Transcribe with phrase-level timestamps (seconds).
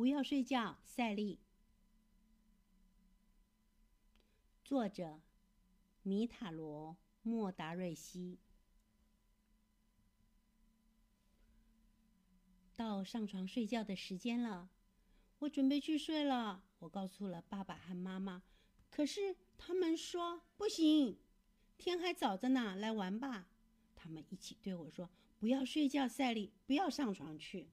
[0.00, 1.38] 不要睡觉，赛利。
[4.64, 5.20] 作者：
[6.02, 8.38] 米塔罗·莫达瑞西。
[12.74, 14.70] 到上床睡觉的时间了，
[15.40, 16.64] 我准备去睡了。
[16.78, 18.42] 我告诉了爸爸和妈妈，
[18.88, 21.18] 可是他们说不行，
[21.76, 23.50] 天还早着呢，来玩吧。
[23.94, 27.68] 他们一起对我说：“不要睡觉，赛利，不要上床去。”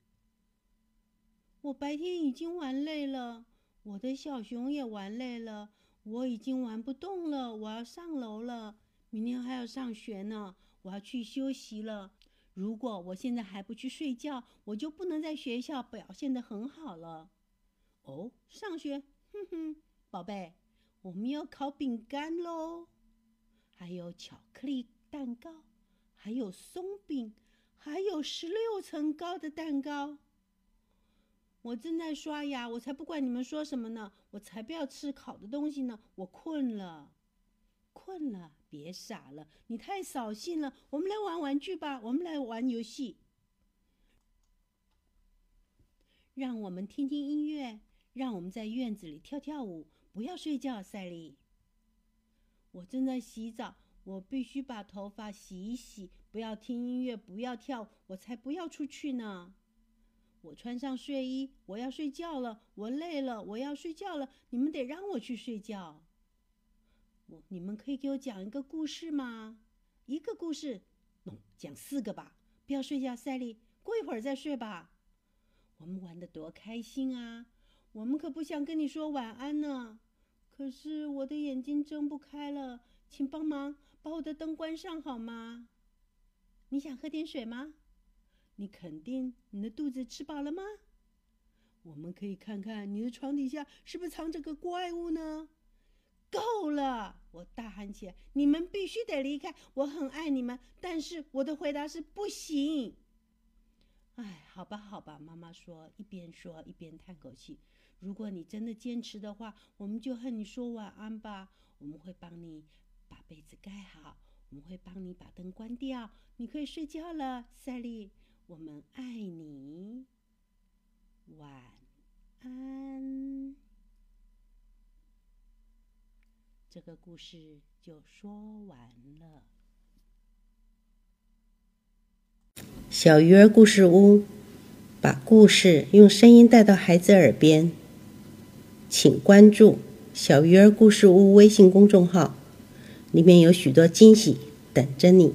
[1.67, 3.45] 我白天已经玩累了，
[3.83, 5.69] 我的小熊也玩累了，
[6.03, 7.53] 我已经玩不动了。
[7.53, 8.77] 我要上楼了，
[9.09, 12.13] 明天还要上学呢，我要去休息了。
[12.53, 17.29] 如果我现在还不去睡觉，我就不能在学校表现得很好了。
[18.03, 19.75] 哦，上学，哼哼，
[20.09, 20.53] 宝贝，
[21.01, 22.87] 我们要烤饼干喽，
[23.75, 25.63] 还有巧克力蛋糕，
[26.15, 27.33] 还有松饼，
[27.75, 30.17] 还有十六层高的蛋糕。
[31.67, 37.11] 我正在刷牙，我才不管你们说什么呢，我才不要吃烤的东西呢，我困了。
[37.91, 40.73] 困了，别傻了，你太扫兴了。
[40.91, 43.17] 我们来玩玩具吧，我们来玩游戏。
[46.35, 47.81] 让我们听听音乐，
[48.13, 49.87] 让我们在院子里跳跳舞。
[50.13, 51.35] 不要睡觉，赛利。
[52.71, 56.11] 我正在洗澡，我必须把头发洗一洗。
[56.31, 59.53] 不要听音乐，不要跳，我才不要出去呢。
[60.41, 62.61] 我穿上睡衣，我要睡觉了。
[62.75, 64.29] 我累了，我要睡觉了。
[64.49, 66.03] 你们得让我去睡觉。
[67.27, 69.59] 我，你们可以给我讲一个故事吗？
[70.05, 70.81] 一个故事，
[71.57, 72.37] 讲四个吧。
[72.65, 74.91] 不要睡觉，赛利，过一会儿再睡吧。
[75.77, 77.45] 我们玩的多开心啊！
[77.91, 79.99] 我们可不想跟你说晚安呢。
[80.49, 85.67] 可是我的眼睛睁不开了，请帮忙把我的灯关上好吗？
[86.69, 87.73] 你想喝点水吗？
[88.57, 90.61] 你肯定你的肚子吃饱了吗？
[91.83, 95.47] 我们可以看看你的床底下是不是藏着个怪物呢？
[96.29, 97.21] 够了！
[97.31, 99.55] 我大喊起来：“你们必须得离开！
[99.73, 102.93] 我很爱你们，但是我的回答是不行。”
[104.15, 107.57] 哎，好吧，好吧，妈妈说，一边说一边叹口气。
[107.99, 111.49] 如果你真的坚持的话，我们就和你说晚安吧。
[111.77, 112.65] 我们会帮你
[113.07, 114.17] 把被子盖好，
[114.49, 116.09] 我们会帮你把灯关掉。
[116.35, 118.11] 你可以睡觉了，赛利。
[118.49, 120.05] 我们爱你，
[121.37, 121.49] 晚
[122.41, 123.53] 安。
[126.73, 127.37] 这个故事
[127.85, 128.31] 就说
[128.65, 128.79] 完
[129.19, 129.41] 了。
[132.89, 134.23] 小鱼儿故事屋，
[135.01, 137.73] 把故事用声音带到孩子耳边。
[138.89, 139.79] 请关注
[140.15, 142.33] “小鱼儿故事屋”微信公众号，
[143.11, 144.37] 里面有许多惊喜
[144.73, 145.33] 等着你。